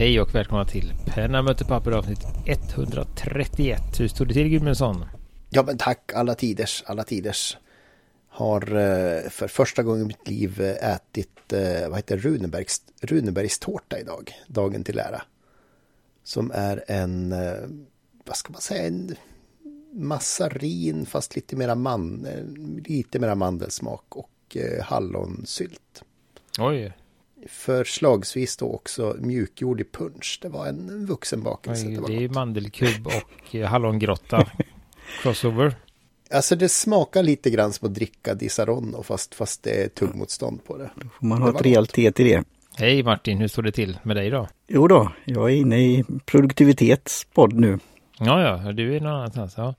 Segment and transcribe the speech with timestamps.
[0.00, 4.00] Hej och välkomna till Penna möter papper avsnitt 131.
[4.00, 5.04] Hur står det till Gudmundsson?
[5.50, 7.56] Ja men tack, alla tiders, alla tiders.
[8.28, 13.98] Har eh, för första gången i mitt liv eh, ätit, eh, vad heter Runebergs, Runebergstårta
[13.98, 15.22] idag, dagen till ära.
[16.24, 17.34] Som är en,
[18.24, 19.16] vad ska man säga, en
[19.92, 22.26] massarin fast lite mera, man,
[22.86, 26.04] lite mera mandelsmak och hallonsylt.
[26.58, 26.92] Oj,
[27.48, 30.38] förslagsvis då också mjukgjord i punch.
[30.42, 31.86] Det var en vuxen bakelse.
[31.86, 34.46] det, det är mandelkubb och eh, hallongrotta.
[35.22, 35.74] Crossover.
[36.30, 40.76] Alltså det smakar lite grann som att dricka Disaronno fast, fast det är tuggmotstånd på
[40.76, 40.90] det.
[40.94, 42.44] Då får man ha ett rejält te till det.
[42.76, 44.48] Hej Martin, hur står det till med dig då?
[44.68, 47.78] Jo då, jag är inne i produktivitetspodd nu.
[48.18, 49.54] Ja, ja, du är någon annanstans.
[49.56, 49.74] Ja.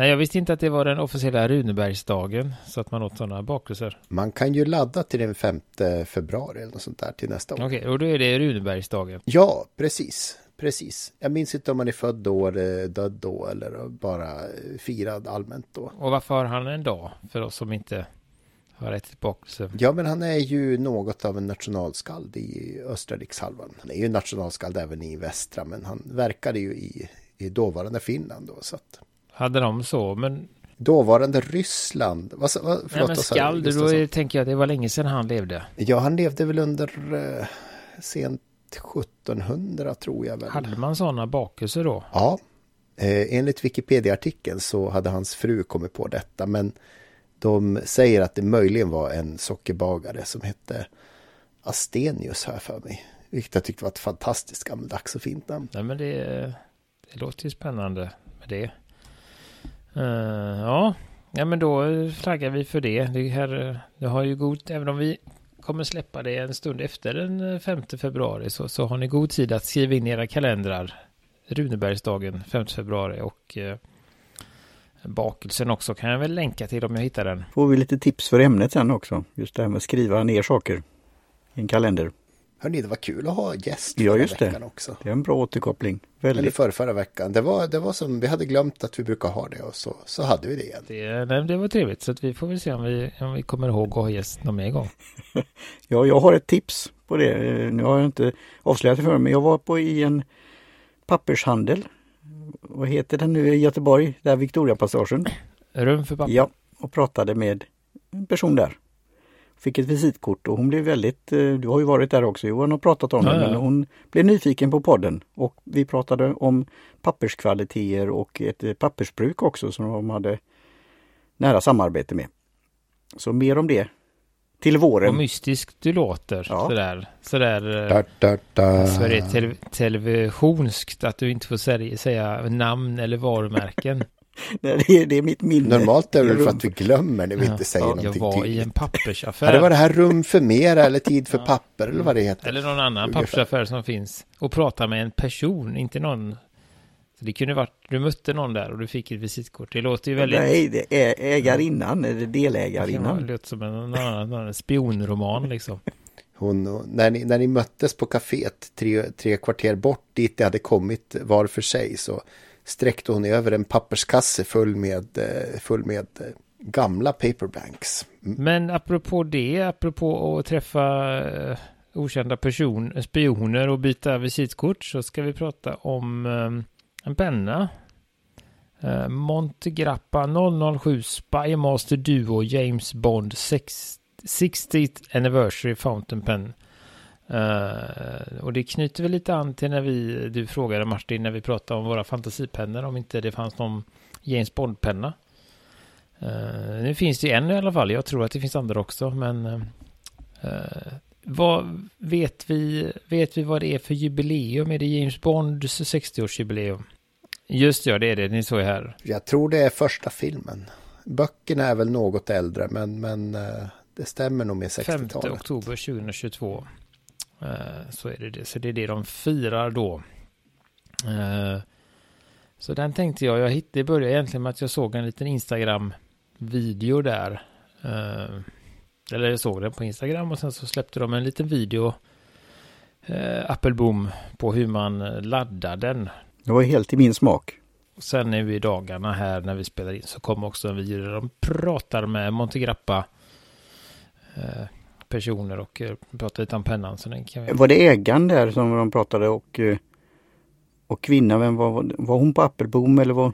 [0.00, 3.42] Nej, jag visste inte att det var den officiella Runebergsdagen så att man åt sådana
[3.42, 3.98] bakelser.
[4.08, 5.60] Man kan ju ladda till den 5
[6.06, 7.58] februari eller något sånt där till nästa år.
[7.58, 9.20] Okej, okay, och då är det Runebergsdagen?
[9.24, 10.38] Ja, precis.
[10.56, 11.12] Precis.
[11.18, 14.28] Jag minns inte om man är född då eller död då eller bara
[14.78, 15.92] firad allmänt då.
[15.98, 18.06] Och varför har han en dag för oss som inte
[18.72, 19.70] har ätit bakelse?
[19.78, 23.74] Ja, men han är ju något av en nationalskald i östra rikshalvan.
[23.80, 28.46] Han är ju nationalskald även i västra, men han verkade ju i, i dåvarande Finland
[28.46, 28.58] då.
[28.60, 29.00] Så att...
[29.40, 30.48] Hade de så, men...
[30.76, 32.32] Dåvarande Ryssland.
[32.36, 35.06] Vad, vad, förlåt, Nej, men skald, då är, tänker jag att det var länge sedan
[35.06, 35.62] han levde.
[35.76, 37.46] Ja, han levde väl under eh,
[38.00, 40.50] sent 1700 tror jag väl.
[40.50, 42.04] Hade man sådana bakelser då?
[42.12, 42.38] Ja.
[42.96, 46.72] Eh, enligt Wikipedia-artikeln så hade hans fru kommit på detta, men
[47.38, 50.86] de säger att det möjligen var en sockerbagare som hette
[51.62, 53.06] Astenius här för mig.
[53.30, 55.68] Vilket jag tyckte var ett fantastiskt gammaldags och fint namn.
[55.72, 56.24] Nej men det,
[57.12, 58.70] det låter ju spännande med det.
[59.96, 60.02] Uh,
[60.60, 60.94] ja.
[61.30, 63.04] ja, men då eh, flaggar vi för det.
[63.04, 65.18] Det, här, eh, det har ju god, även om vi
[65.60, 69.52] kommer släppa det en stund efter den 5 februari så, så har ni god tid
[69.52, 70.94] att skriva in era kalendrar.
[71.48, 73.74] Runebergsdagen 5 februari och uh,
[75.02, 77.44] bakelsen också kan jag väl länka till om jag hittar den.
[77.52, 79.24] Får vi lite tips för ämnet sen också.
[79.34, 80.82] Just det här med att skriva ner saker
[81.54, 82.10] i en kalender.
[82.62, 84.66] Hörni, det var kul att ha gäst ja, just veckan det.
[84.66, 84.96] också.
[85.02, 86.00] Det är en bra återkoppling.
[86.20, 86.40] Väldigt.
[86.40, 87.32] Eller förra, förra veckan.
[87.32, 89.96] Det var, det var som, vi hade glömt att vi brukar ha det och så,
[90.06, 90.84] så hade vi det igen.
[90.86, 93.42] Det, nej, det var trevligt, så att vi får väl se om vi, om vi
[93.42, 94.88] kommer ihåg att ha gäst någon mer gång.
[95.88, 97.70] ja, jag har ett tips på det.
[97.72, 98.32] Nu har jag inte
[98.62, 100.22] avslöjat det för mig, men jag var på i en
[101.06, 101.84] pappershandel.
[102.60, 104.18] Vad heter den nu i Göteborg?
[104.22, 105.26] Där Victoriapassagen.
[105.72, 106.32] Rum för papper?
[106.32, 107.64] Ja, och pratade med
[108.10, 108.76] en person där
[109.60, 112.72] fick ett visitkort och hon blev väldigt, eh, du har ju varit där också Johan
[112.72, 116.66] och pratat om ja, det, men hon blev nyfiken på podden och vi pratade om
[117.02, 120.38] papperskvaliteter och ett eh, pappersbruk också som de hade
[121.36, 122.26] nära samarbete med.
[123.16, 123.88] Så mer om det
[124.60, 125.06] till våren.
[125.06, 126.68] Vad mystiskt du låter ja.
[126.68, 127.08] sådär.
[127.22, 127.88] Sådär.
[127.88, 128.86] Da, da, da.
[128.86, 134.04] Så är det te televisionskt att du inte får säga namn eller varumärken.
[134.60, 135.78] Nej, det, är, det är mitt minne.
[135.78, 138.32] Normalt är det för att vi glömmer när vi ja, inte säger ja, någonting Jag
[138.32, 138.58] var tydligt.
[138.58, 139.46] i en pappersaffär.
[139.46, 141.44] Ja, det var det här rum för mera eller tid för ja.
[141.44, 142.48] papper eller vad det heter.
[142.48, 144.26] Eller någon annan pappersaffär som finns.
[144.38, 146.36] Och prata med en person, inte någon.
[147.18, 149.72] Så det kunde varit, du mötte någon där och du fick ett visitkort.
[149.72, 150.40] Det låter ju väldigt...
[150.40, 153.26] Nej, det är ägarinnan, eller delägarinnan.
[153.26, 155.80] Det låter som en, en, en, en spionroman liksom.
[156.40, 160.58] Hon, när, ni, när ni möttes på kaféet tre, tre kvarter bort dit det hade
[160.58, 162.22] kommit var för sig så
[162.70, 166.26] sträckte hon över en papperskasse full med, eh, full med eh,
[166.58, 168.06] gamla paperbanks.
[168.24, 168.44] Mm.
[168.44, 171.58] Men apropå det, apropå att träffa eh,
[171.94, 176.26] okända person, spioner och byta visitkort så ska vi prata om
[177.04, 177.68] en penna.
[179.08, 180.28] Montegrappa
[180.80, 186.52] 007 Spymaster Duo James Bond 60th Anniversary Fountain Pen.
[187.34, 191.40] Uh, och det knyter väl lite an till när vi, du frågade Martin, när vi
[191.40, 193.84] pratade om våra fantasipennor, om inte det fanns någon
[194.22, 195.12] James Bond-penna.
[196.22, 199.10] Uh, nu finns det en i alla fall, jag tror att det finns andra också,
[199.10, 199.62] men uh,
[201.22, 204.70] vad vet vi, vet vi vad det är för jubileum?
[204.70, 206.82] Är det James Bonds 60-årsjubileum?
[207.46, 208.96] Just ja, det är det, ni såg här.
[209.02, 210.70] Jag tror det är första filmen.
[211.04, 213.32] Böckerna är väl något äldre, men, men
[213.94, 215.22] det stämmer nog med 60-talet.
[215.22, 216.64] 5 oktober 2022.
[217.42, 218.44] Eh, så är det det.
[218.44, 220.02] Så det är det de firar då.
[221.06, 221.62] Eh,
[222.58, 225.26] så den tänkte jag, jag hittade, det började egentligen med att jag såg en liten
[225.26, 227.42] Instagram-video där.
[227.82, 228.40] Eh,
[229.12, 231.94] eller jag såg den på Instagram och sen så släppte de en liten video,
[233.46, 236.08] Appelboom, på hur man laddar den.
[236.44, 237.52] Det var helt i min smak.
[237.96, 241.04] Och sen nu i dagarna här när vi spelar in så kommer också en video
[241.04, 243.04] där de pratar med Montegrappa
[245.10, 246.98] personer och uh, prata lite om pennan.
[246.98, 247.52] Så den kan vi...
[247.52, 249.76] Var det ägaren där som de pratade och, uh,
[250.86, 253.32] och kvinnan, vem var, var hon på Appelbom eller var?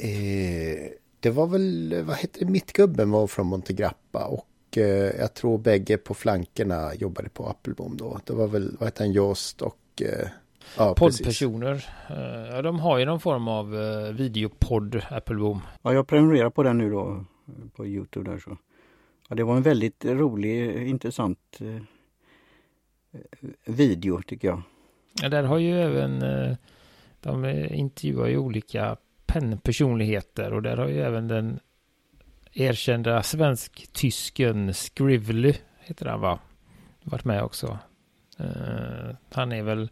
[0.00, 0.90] Eh,
[1.20, 5.98] det var väl, vad heter det, mittgubben var från Montegrappa och eh, jag tror bägge
[5.98, 8.20] på flankerna jobbade på Appelbom då.
[8.24, 10.28] Det var väl, vad heter han, Jost och eh,
[10.76, 11.74] Ja, Poddpersoner.
[12.10, 13.70] Uh, ja, de har ju någon form av
[14.16, 15.60] videopodd, Appelbom.
[15.82, 17.24] Ja, jag prenumererar på den nu då
[17.76, 18.56] på Youtube där så.
[19.28, 21.80] Ja, det var en väldigt rolig, intressant uh,
[23.64, 24.62] video tycker jag.
[25.22, 26.24] Ja, där har ju även,
[27.20, 28.96] de intervjuar ju olika
[29.26, 31.60] pennpersonligheter och där har ju även den
[32.52, 36.38] erkända svensk-tysken Scrively, heter han va?
[37.02, 37.78] Varit med också.
[39.30, 39.90] han är väl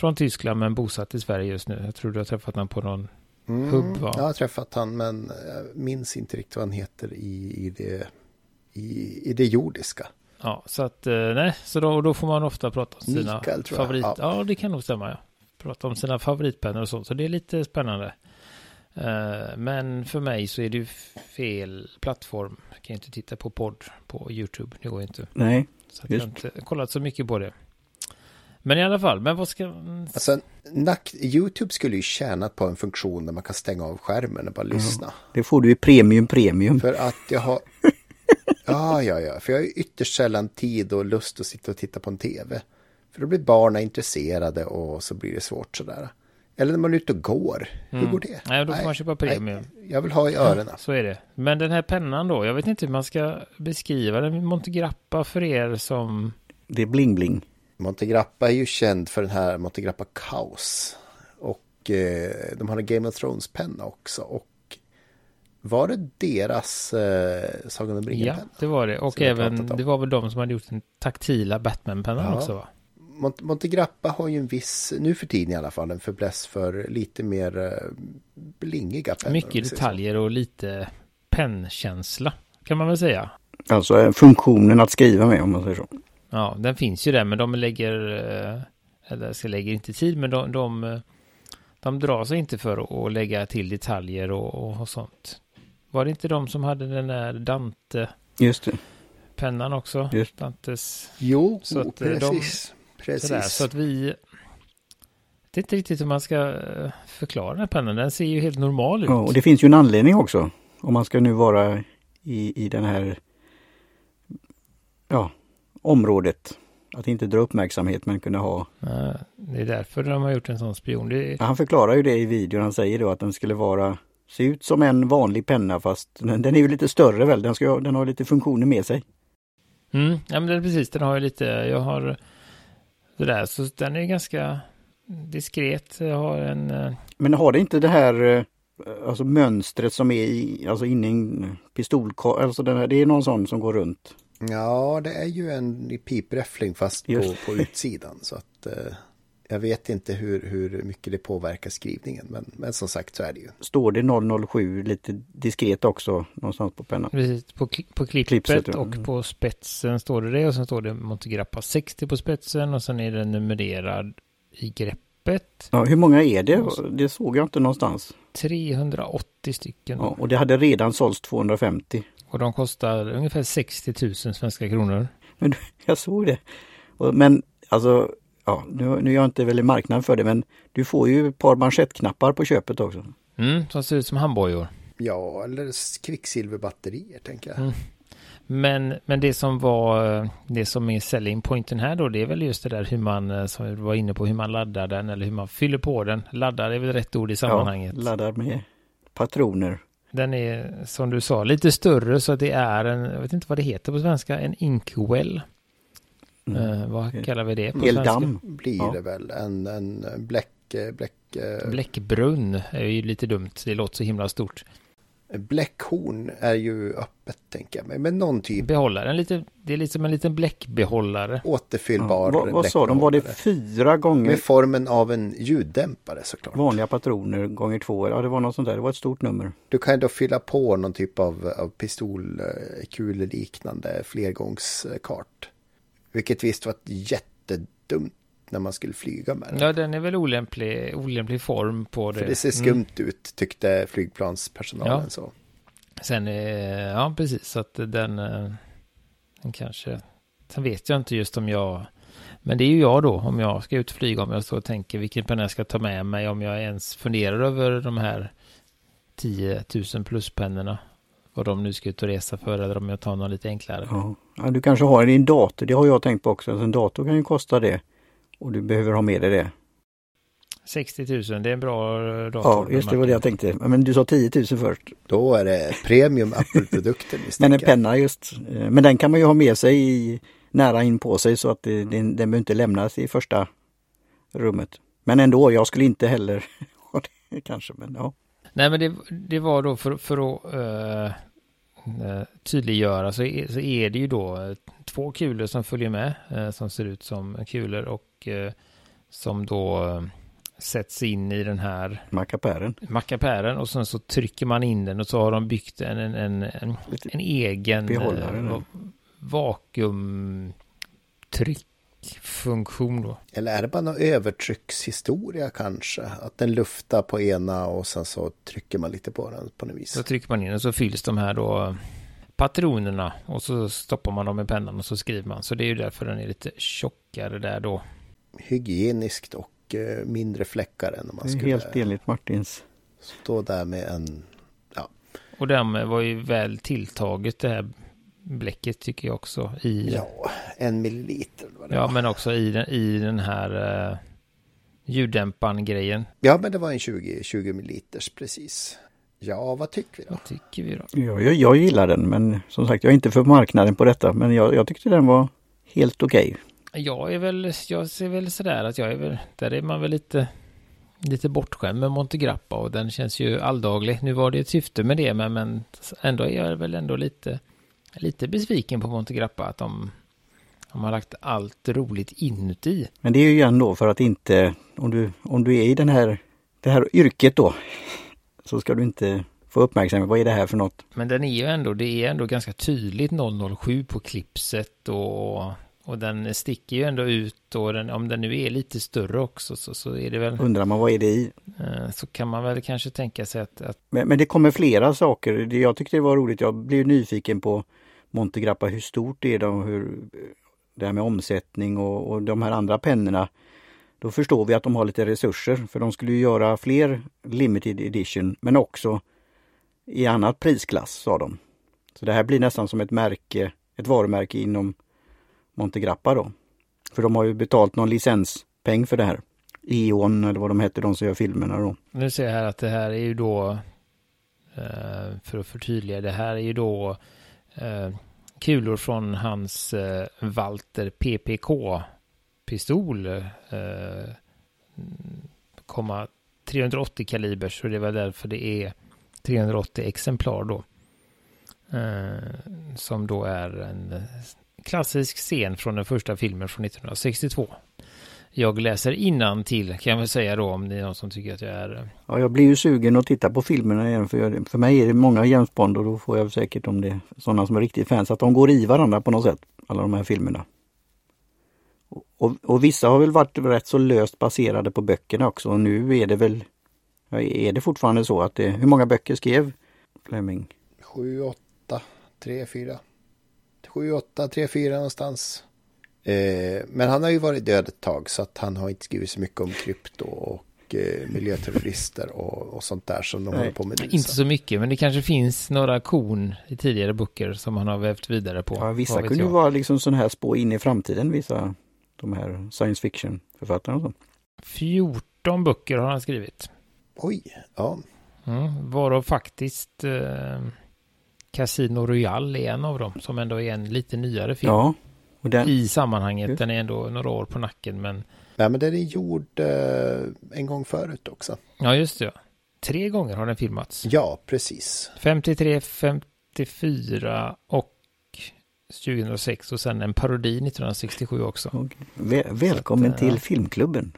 [0.00, 1.82] från Tyskland men bosatt i Sverige just nu.
[1.84, 3.08] Jag tror du har träffat honom på någon
[3.46, 4.14] mm, hubb va?
[4.16, 8.06] Jag har träffat honom men jag minns inte riktigt vad han heter i, i, det,
[8.72, 10.06] i, i det jordiska.
[10.42, 13.64] Ja, så att eh, nej, så då, då får man ofta prata om sina Mikael,
[13.64, 14.02] favorit...
[14.02, 14.14] Ja.
[14.18, 14.44] ja.
[14.44, 15.20] det kan nog stämma ja.
[15.58, 18.14] Prata om sina favoritpennor och sånt, så det är lite spännande.
[18.96, 20.86] Uh, men för mig så är det ju
[21.36, 22.56] fel plattform.
[22.72, 25.26] Jag kan inte titta på podd på YouTube, det går inte.
[25.32, 27.52] Nej, Så jag har inte kollat så mycket på det.
[28.62, 29.72] Men i alla fall, men vad ska...
[30.14, 30.40] Alltså,
[31.22, 34.66] YouTube skulle ju tjäna på en funktion där man kan stänga av skärmen och bara
[34.66, 34.76] mm.
[34.76, 35.12] lyssna.
[35.34, 36.80] Det får du i premium premium.
[36.80, 37.58] För att jag har...
[38.72, 39.40] Ja, ja, ja.
[39.40, 42.18] För jag har ju ytterst sällan tid och lust att sitta och titta på en
[42.18, 42.62] tv.
[43.12, 46.08] För då blir barnen intresserade och så blir det svårt sådär.
[46.56, 47.68] Eller när man är ute och går.
[47.90, 48.04] Mm.
[48.04, 48.40] Hur går det?
[48.48, 49.64] Nej, då får man köpa premium.
[49.74, 50.74] Nej, jag vill ha i öronen.
[50.78, 51.18] Så är det.
[51.34, 54.44] Men den här pennan då, jag vet inte hur man ska beskriva den.
[54.44, 56.32] Montegrappa för er som...
[56.66, 57.46] Det är bling-bling.
[57.76, 60.96] Montegrappa är ju känd för den här Montegrappa Kaos.
[61.38, 64.22] Och eh, de har en Game of Thrones-penna också.
[64.22, 64.46] Och
[65.60, 68.48] var det deras eh, Sagan om ringen-penna?
[68.52, 68.98] Ja, det var det.
[68.98, 72.34] Och även, det var väl de som hade gjort den taktila Batman-pennan ja.
[72.34, 72.68] också va?
[73.20, 76.86] Mont Montegrappa har ju en viss, nu för tiden i alla fall, en förbläss för
[76.88, 77.70] lite mer eh,
[78.34, 79.32] blingiga pennor.
[79.32, 80.88] Mycket detaljer och lite
[81.30, 82.32] pennkänsla
[82.64, 83.30] kan man väl säga.
[83.68, 85.86] Alltså eh, funktionen att skriva med om man säger så.
[86.30, 88.60] Ja, den finns ju där, men de lägger, eh,
[89.12, 91.00] eller ska lägger inte tid, men de, de,
[91.80, 95.40] de drar sig inte för att lägga till detaljer och, och sånt.
[95.90, 98.08] Var det inte de som hade den där Dante?
[98.38, 98.72] Just det.
[99.36, 100.10] Pennan också?
[100.12, 100.36] Just.
[100.36, 101.10] Dantes.
[101.18, 102.74] Jo, så att, eh, precis.
[102.96, 103.28] De, precis.
[103.28, 104.14] Sådär, så att vi...
[105.50, 107.96] Det är inte riktigt hur man ska eh, förklara den här pennan.
[107.96, 109.10] Den ser ju helt normal ut.
[109.10, 110.50] Ja, och det finns ju en anledning också.
[110.80, 111.84] Om man ska nu vara
[112.22, 113.18] i, i den här
[115.08, 115.30] ja,
[115.82, 116.58] området.
[116.96, 118.66] Att inte dra uppmärksamhet men kunna ha...
[118.80, 121.12] Ja, det är därför de har gjort en sån spion.
[121.12, 121.38] Är...
[121.38, 122.62] Han förklarar ju det i videon.
[122.62, 123.98] Han säger då att den skulle vara
[124.30, 127.42] se ut som en vanlig penna fast den, den är ju lite större väl.
[127.42, 129.02] Den, ska, den har lite funktioner med sig.
[129.92, 132.16] Mm, ja men det är precis, den har ju lite, jag har
[133.16, 134.60] det där, så den är ganska
[135.06, 135.96] diskret.
[136.00, 136.70] Jag har en...
[136.70, 138.42] Eh, men har det inte det här eh,
[139.06, 143.06] alltså mönstret som är i, alltså inne i en pistolkorg, alltså den här, det är
[143.06, 144.14] någon sån som går runt?
[144.48, 148.18] Ja, det är ju en pipräffling fast på, på utsidan.
[148.22, 148.94] Så att eh,
[149.50, 152.26] jag vet inte hur, hur mycket det påverkar skrivningen.
[152.30, 153.48] Men, men som sagt så är det ju.
[153.60, 157.10] Står det 007 lite diskret också någonstans på pennan?
[157.10, 158.78] Precis, på, på klippet Klippset, ja.
[158.78, 160.46] och på spetsen står det det.
[160.46, 164.14] Och sen står det Montegrappa 60 på spetsen och sen är den numrerad
[164.50, 165.68] i greppet.
[165.72, 166.64] Ja, hur många är det?
[166.90, 168.12] Det såg jag inte någonstans.
[168.32, 169.98] 380 stycken.
[169.98, 172.02] Ja, och det hade redan sålts 250.
[172.26, 175.08] Och de kostar ungefär 60 000 svenska kronor.
[175.38, 175.54] Men
[175.86, 176.38] jag såg det.
[177.12, 178.10] Men alltså,
[178.50, 181.38] ja, nu, nu är jag inte väldigt marknad för det, men du får ju ett
[181.38, 183.06] par manschettknappar på köpet också.
[183.38, 184.66] Mm, som ser ut som handbojor.
[184.96, 185.70] Ja, eller
[186.06, 187.58] kvicksilverbatterier tänker jag.
[187.58, 187.72] Mm.
[188.46, 192.42] Men, men det som var det som är selling pointen här då, det är väl
[192.42, 195.24] just det där hur man, som vi var inne på, hur man laddar den eller
[195.26, 196.22] hur man fyller på den.
[196.32, 197.94] Laddar är väl rätt ord i sammanhanget.
[197.96, 198.60] Ja, laddar med
[199.14, 199.78] patroner.
[200.10, 203.46] Den är som du sa lite större så att det är en, jag vet inte
[203.48, 205.40] vad det heter på svenska, en inkwell.
[206.44, 206.62] Mm.
[206.62, 208.46] Uh, vad kallar vi det på Eldamm svenska?
[208.46, 208.92] blir ja.
[208.92, 211.12] det väl, en, en bläck, bläck...
[211.66, 214.64] Bläckbrunn är ju lite dumt, det låter så himla stort.
[215.38, 218.66] Bläckhorn är ju öppet tänker jag mig, men någon typ.
[218.66, 221.40] Behållare, lite, det är lite som en liten bläckbehållare.
[221.44, 224.30] Återfyllbar ja, vad, vad sa de, var det fyra gånger?
[224.30, 226.56] Med formen av en ljuddämpare såklart.
[226.56, 229.52] Vanliga patroner gånger två, ja det var något sånt där, det var ett stort nummer.
[229.68, 235.50] Du kan då fylla på någon typ av, av pistolkuleliknande flergångskart.
[236.12, 238.12] Vilket visst var jättedumt
[238.50, 239.58] när man skulle flyga med den.
[239.58, 242.18] Ja, den är väl olämplig, olämplig form på det.
[242.18, 243.08] För det ser skumt mm.
[243.08, 245.10] ut, tyckte flygplanspersonalen ja.
[245.10, 245.32] så.
[246.02, 248.16] Sen, ja precis, så att den,
[249.42, 250.00] Den kanske,
[250.48, 251.86] sen vet jag inte just om jag,
[252.42, 254.56] men det är ju jag då, om jag ska ut och flyga, om jag står
[254.56, 257.98] och tänker vilken penna jag ska ta med mig, om jag ens funderar över de
[257.98, 258.32] här
[259.16, 259.64] 10
[259.94, 260.78] 000 pluspennorna
[261.34, 263.88] vad de nu ska ut och resa för eller om jag tar någon lite enklare.
[263.90, 264.14] Ja.
[264.36, 266.50] ja du kanske har din dator, det har jag tänkt på också.
[266.50, 267.80] Alltså en dator kan ju kosta det.
[268.38, 269.50] Och du behöver ha med dig det.
[270.64, 271.98] 60 000, det är en bra
[272.30, 272.66] dator.
[272.70, 273.54] Ja, just det var det jag tänkte.
[273.60, 274.92] Men du sa 10 000 först.
[275.06, 278.32] Då är det premium Apple-produkter Men en penna just.
[278.32, 280.20] Eh, men den kan man ju ha med sig i,
[280.50, 283.48] nära in på sig så att det, den, den behöver inte lämnas i första
[284.32, 284.80] rummet.
[285.04, 286.44] Men ändå, jag skulle inte heller
[286.92, 287.72] ha det kanske.
[287.76, 288.12] Men ja.
[288.60, 291.10] Nej, men det, det var då för, för att uh,
[292.42, 296.70] tydliggöra så är, så är det ju då två kulor som följer med uh, som
[296.70, 298.28] ser ut som kulor och
[299.10, 300.02] som då
[300.58, 302.74] sätts in i den här mackapären.
[302.88, 306.14] mackapären och sen så trycker man in den och så har de byggt en, en,
[306.14, 306.76] en, en,
[307.12, 308.62] en egen behållare,
[309.18, 310.54] vakuumtryck
[312.22, 313.18] funktion då.
[313.32, 316.02] Eller är det bara någon övertryckshistoria kanske?
[316.02, 319.76] Att den luftar på ena och sen så trycker man lite på den på något
[319.76, 319.92] vis.
[319.92, 321.76] Så trycker man in och så fylls de här då
[322.36, 325.42] patronerna och så stoppar man dem i pennan och så skriver man.
[325.42, 327.82] Så det är ju därför den är lite tjockare där då.
[328.38, 331.50] Hygieniskt och eh, mindre fläckar än om man skulle...
[331.50, 332.64] Helt enligt Martins.
[333.00, 334.22] Stå där med en...
[334.74, 334.88] Ja.
[335.38, 337.68] Och den var ju väl tilltaget det här
[338.22, 339.52] bläcket tycker jag också.
[339.62, 341.48] I, ja, en milliliter.
[341.70, 343.96] Ja, men också i den, i den här uh,
[344.84, 346.04] ljuddämparen-grejen.
[346.20, 348.78] Ja, men det var en 20, 20 milliliters precis.
[349.18, 350.10] Ja, vad tycker vi då?
[350.10, 350.84] Vad tycker vi då?
[350.92, 354.12] Ja, jag, jag gillar den, men som sagt, jag är inte för marknaden på detta,
[354.12, 355.28] men jag, jag tyckte den var
[355.72, 356.36] helt okej.
[356.72, 356.82] Okay.
[356.82, 359.90] Jag är väl, jag ser väl sådär att jag är väl, där är man väl
[359.90, 360.28] lite,
[360.98, 363.98] lite bortskämd med Montegrappa och den känns ju alldaglig.
[364.02, 365.64] Nu var det ett syfte med det, men, men
[366.00, 367.40] ändå är jag väl ändå lite
[367.92, 369.90] lite besviken på Montegrappa att de,
[370.72, 372.88] de har lagt allt roligt inuti.
[373.00, 375.74] Men det är ju igen då för att inte, om du, om du är i
[375.74, 376.18] den här,
[376.60, 377.54] det här yrket då,
[378.44, 380.08] så ska du inte få uppmärksamhet.
[380.08, 380.84] Vad är det här för något?
[380.94, 383.10] Men den är ju ändå, det är ändå ganska tydligt
[383.60, 385.52] 007 på klipset och,
[385.84, 389.56] och den sticker ju ändå ut och den, om den nu är lite större också
[389.56, 390.40] så, så är det väl...
[390.40, 391.30] Undrar man vad är det i?
[391.58, 393.60] Eh, så kan man väl kanske tänka sig att...
[393.60, 393.78] att...
[393.90, 395.54] Men, men, det kommer flera saker.
[395.54, 396.40] Jag tyckte det var roligt.
[396.40, 397.64] Jag blev nyfiken på
[398.10, 400.08] Montegrappa, hur stort det är de, hur,
[400.74, 403.28] det här med omsättning och, och de här andra pennorna.
[403.98, 407.80] Då förstår vi att de har lite resurser för de skulle ju göra fler limited
[407.80, 409.00] edition men också
[409.86, 411.38] i annat prisklass sa de.
[411.94, 414.74] Så det här blir nästan som ett märke, ett varumärke inom
[415.54, 416.32] Montegrappa då.
[416.92, 419.20] För de har ju betalt någon licenspeng för det här.
[419.62, 421.76] Eon eller vad de heter, de som gör filmerna då.
[421.90, 423.58] Nu ser jag här att det här är ju då,
[424.54, 426.96] eh, för att förtydliga, det här är ju då
[427.60, 427.90] Eh,
[428.38, 431.82] kulor från hans eh, Walter PPK
[432.46, 433.06] pistol.
[433.06, 433.24] Eh,
[436.44, 438.72] 380 kaliber så det var därför det är
[439.22, 440.64] 380 exemplar då.
[441.78, 444.02] Eh, som då är en eh,
[444.64, 447.54] klassisk scen från den första filmen från 1962
[448.32, 451.34] jag läser innan till kan jag väl säga då om det är någon som tycker
[451.34, 451.76] att jag är...
[451.76, 454.80] Eh, ja, jag blir ju sugen att titta på filmerna igen för, jag, för mig
[454.80, 457.56] är det många James Bond och då får jag säkert om det är sådana som
[457.56, 460.44] är riktigt fans att de går i varandra på något sätt, alla de här filmerna.
[461.88, 465.60] Och, och, och vissa har väl varit rätt så löst baserade på böckerna också och
[465.60, 466.44] nu är det väl
[467.18, 469.52] är det fortfarande så att det, hur många böcker skrev
[470.04, 470.54] Fleming?
[470.80, 471.82] 7, 8,
[472.18, 472.78] 3, 4.
[473.68, 475.44] 7, 8, 3, 4 någonstans.
[476.04, 479.10] Eh, men han har ju varit död ett tag så att han har inte skrivit
[479.10, 483.52] så mycket om krypto och eh, miljöterrorister och, och, sånt där som de Nej, håller
[483.52, 483.80] på med.
[483.80, 487.78] Inte så mycket, men det kanske finns några korn i tidigare böcker som han har
[487.78, 488.54] vävt vidare på.
[488.54, 491.54] Ja, vissa kunde ju vara liksom sån här spå in i framtiden, vissa
[491.96, 493.92] de här science fiction författarna.
[494.42, 496.50] 14 böcker har han skrivit.
[496.96, 497.22] Oj,
[497.56, 497.78] ja.
[498.26, 500.42] Mm, varav faktiskt eh,
[501.30, 504.52] Casino Royale är en av dem, som ändå är en lite nyare film.
[504.52, 504.74] Ja,
[505.22, 505.48] den...
[505.48, 508.04] I sammanhanget, den är ändå några år på nacken men...
[508.36, 511.36] Nej men den är gjord eh, en gång förut också.
[511.58, 512.12] Ja just det.
[512.60, 513.86] Tre gånger har den filmats.
[513.90, 514.90] Ja, precis.
[514.98, 517.76] 53, 54 och
[518.84, 521.48] 2006 och sen en parodi 1967 också.
[521.48, 521.86] Okay.
[521.94, 523.16] Väl välkommen att, till ja.
[523.16, 523.92] filmklubben.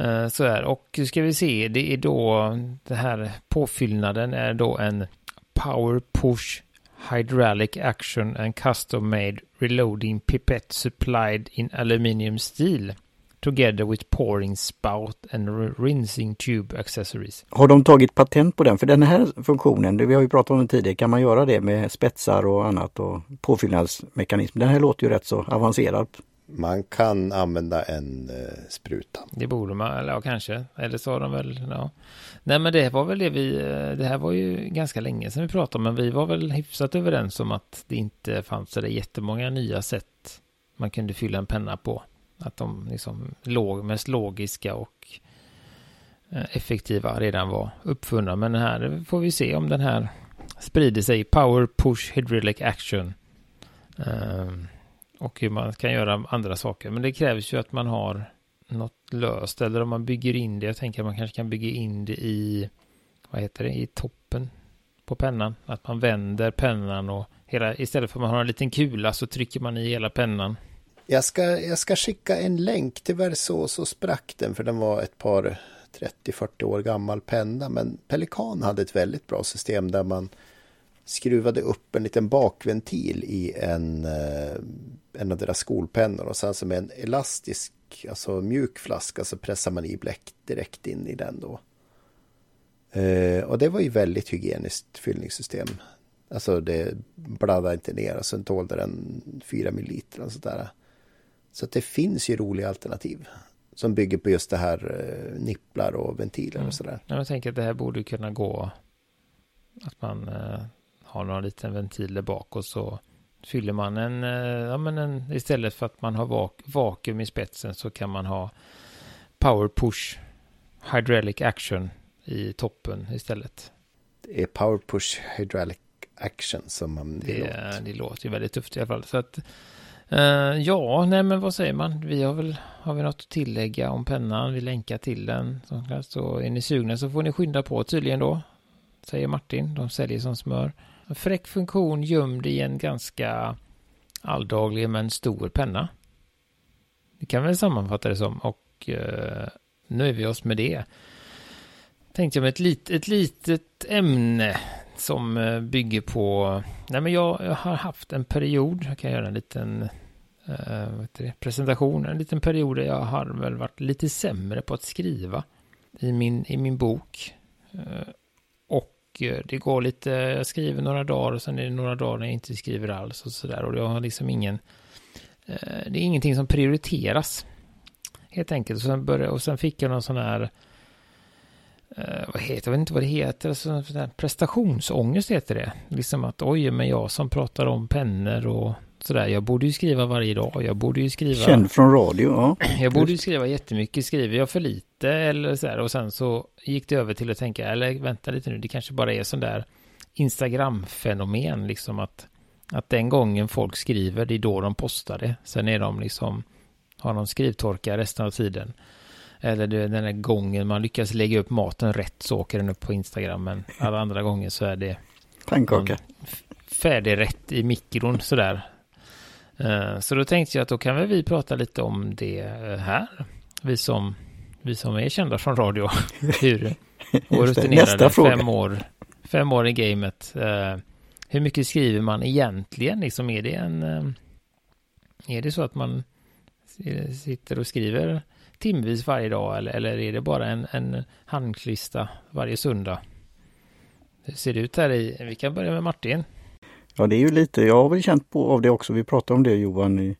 [0.00, 4.78] Uh, så är Och ska vi se, det är då det här påfyllnaden är då
[4.78, 5.06] en
[5.54, 6.62] Power Push
[7.10, 12.94] hydraulic action and custom made reloading pipette supplied in aluminium steel
[13.40, 17.44] together with pouring spout and rinsing tube accessories.
[17.50, 18.78] Har de tagit patent på den?
[18.78, 21.60] För den här funktionen, vi har ju pratat om den tidigare, kan man göra det
[21.60, 24.58] med spetsar och annat och påfyllnadsmekanism?
[24.58, 26.06] Den här låter ju rätt så avancerad.
[26.50, 29.20] Man kan använda en eh, spruta.
[29.30, 30.64] Det borde man, eller ja kanske.
[30.76, 31.90] Eller så har de väl, ja.
[32.42, 35.42] Nej men det var väl det vi, eh, det här var ju ganska länge sedan
[35.42, 39.50] vi pratade men vi var väl hyfsat överens om att det inte fanns så jättemånga
[39.50, 40.40] nya sätt
[40.76, 42.02] man kunde fylla en penna på.
[42.38, 45.08] Att de liksom låg, mest logiska och
[46.30, 48.36] eh, effektiva redan var uppfunna.
[48.36, 50.08] Men här får vi se om den här
[50.60, 51.24] sprider sig.
[51.24, 53.14] Power Push Hydraulic Action.
[53.96, 54.68] Um,
[55.18, 56.90] och hur man kan göra andra saker.
[56.90, 58.32] Men det krävs ju att man har
[58.68, 60.66] något löst eller om man bygger in det.
[60.66, 62.70] Jag tänker att man kanske kan bygga in det i,
[63.30, 64.50] vad heter det, i toppen
[65.04, 65.54] på pennan.
[65.66, 69.26] Att man vänder pennan och hela, istället för att man har en liten kula så
[69.26, 70.56] trycker man i hela pennan.
[71.06, 73.00] Jag ska, jag ska skicka en länk.
[73.00, 75.58] Tyvärr så, så sprack den för den var ett par
[76.24, 77.68] 30-40 år gammal penna.
[77.68, 80.28] Men Pelikan hade ett väldigt bra system där man
[81.08, 84.56] skruvade upp en liten bakventil i en, eh,
[85.12, 87.72] en av deras skolpennor och sen som en elastisk,
[88.08, 91.60] alltså mjuk flaska så pressar man i bläck direkt in i den då.
[93.00, 95.68] Eh, och det var ju väldigt hygieniskt fyllningssystem.
[96.30, 100.68] Alltså det bladdade inte ner och sen tålde den 4 milliliter och sådär.
[101.52, 103.28] Så att det finns ju roliga alternativ
[103.74, 107.00] som bygger på just det här eh, nipplar och ventiler och sådär.
[107.06, 108.70] Jag tänker att det här borde kunna gå
[109.84, 110.30] att man
[111.08, 112.98] har någon liten ventil där bak och så
[113.46, 117.26] fyller man en, eh, ja men en, istället för att man har vak vakuum i
[117.26, 118.50] spetsen så kan man ha
[119.38, 120.18] power push
[120.92, 121.90] hydraulic action
[122.24, 123.72] i toppen istället.
[124.20, 125.78] Det är power push hydraulic
[126.14, 127.80] action som man det, låter.
[127.84, 129.04] Det låter ju väldigt tufft i alla fall.
[129.04, 129.38] Så att,
[130.12, 130.18] uh,
[130.62, 132.00] ja, nej men vad säger man?
[132.06, 134.54] Vi har väl, har vi något att tillägga om pennan?
[134.54, 135.60] Vi länkar till den.
[136.02, 138.40] Så är ni sugna så får ni skynda på tydligen då.
[139.02, 139.74] Säger Martin.
[139.74, 140.72] De säljer som smör.
[141.08, 143.56] En fräck funktion gömd i en ganska
[144.22, 145.88] alldaglig men stor penna.
[147.18, 149.48] Det kan väl sammanfatta det som och eh,
[149.86, 150.84] nöjer vi oss med det.
[152.12, 154.60] Tänkte jag med ett, lit, ett litet ämne
[154.96, 159.28] som eh, bygger på, nej men jag, jag, har haft en period, jag kan göra
[159.28, 159.88] en liten
[160.46, 164.82] eh, det, presentation, en liten period där jag har väl varit lite sämre på att
[164.82, 165.44] skriva
[166.00, 167.34] i min, i min bok.
[167.72, 168.08] Eh,
[169.22, 172.26] Eh, det går lite, jag skriver några dagar och sen är det några dagar när
[172.26, 173.64] jag inte skriver alls och sådär.
[173.64, 174.58] Och jag har liksom ingen,
[175.46, 177.46] eh, det är ingenting som prioriteras.
[178.30, 178.76] Helt enkelt.
[178.76, 180.50] Och sen, började, och sen fick jag någon sån här,
[181.96, 183.82] eh, vad heter, jag vet inte vad det heter, alltså,
[184.16, 185.72] prestationsångest heter det.
[185.88, 189.26] Liksom att oj, men jag som pratar om pennor och sådär.
[189.26, 190.62] Jag borde ju skriva varje dag.
[190.64, 191.44] Jag borde ju skriva.
[191.44, 192.56] Känd från radio, ja.
[192.80, 194.04] Jag borde ju skriva jättemycket.
[194.04, 195.78] Skriver jag för lite eller så här.
[195.78, 198.92] Och sen så gick det över till att tänka, eller vänta lite nu, det kanske
[198.92, 199.64] bara är sån där
[200.14, 202.26] Instagram-fenomen, liksom att,
[202.72, 205.34] att den gången folk skriver, det är då de postar det.
[205.44, 206.42] Sen är de liksom,
[206.98, 208.72] har någon skrivtorka resten av tiden.
[209.40, 212.92] Eller den här gången man lyckas lägga upp maten rätt så åker den upp på
[212.92, 213.44] Instagram.
[213.44, 214.96] Men alla andra gånger så är det
[215.46, 215.98] pannkaka.
[216.66, 218.60] Färdigrätt i mikron sådär.
[219.58, 222.76] Eh, så då tänkte jag att då kan väl vi prata lite om det eh,
[222.76, 223.06] här.
[223.62, 224.14] Vi som,
[224.62, 225.88] vi som är kända från radio.
[226.40, 226.74] Hur,
[227.28, 228.78] och rutinerade fem år,
[229.24, 230.32] fem år i gamet.
[230.36, 230.76] Eh,
[231.28, 233.00] hur mycket skriver man egentligen?
[233.00, 233.82] Liksom är det en...
[235.26, 236.04] Är det så att man
[237.24, 238.22] sitter och skriver
[238.58, 242.98] timvis varje dag eller, eller är det bara en, en handklista varje söndag?
[244.24, 245.16] Hur ser det ut här i...
[245.20, 246.24] Vi kan börja med Martin.
[246.98, 249.36] Ja det är ju lite, jag har väl känt på av det också, vi pratade
[249.36, 250.16] om det Johan i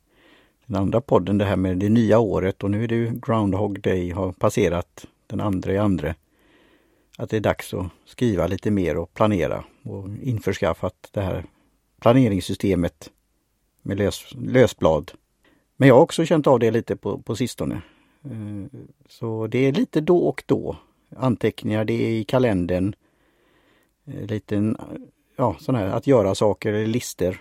[0.66, 3.80] den andra podden, det här med det nya året och nu är det ju Groundhog
[3.80, 6.14] Day har passerat den andra i andra.
[7.18, 11.44] Att det är dags att skriva lite mer och planera och införskaffat det här
[12.00, 13.10] planeringssystemet
[13.82, 15.12] med lös, lösblad.
[15.76, 17.82] Men jag har också känt av det lite på, på sistone.
[18.24, 20.76] Eh, så det är lite då och då.
[21.16, 22.94] Anteckningar, det är i kalendern.
[24.06, 27.40] Eh, liten lite ja, sån här, att göra saker eller lister.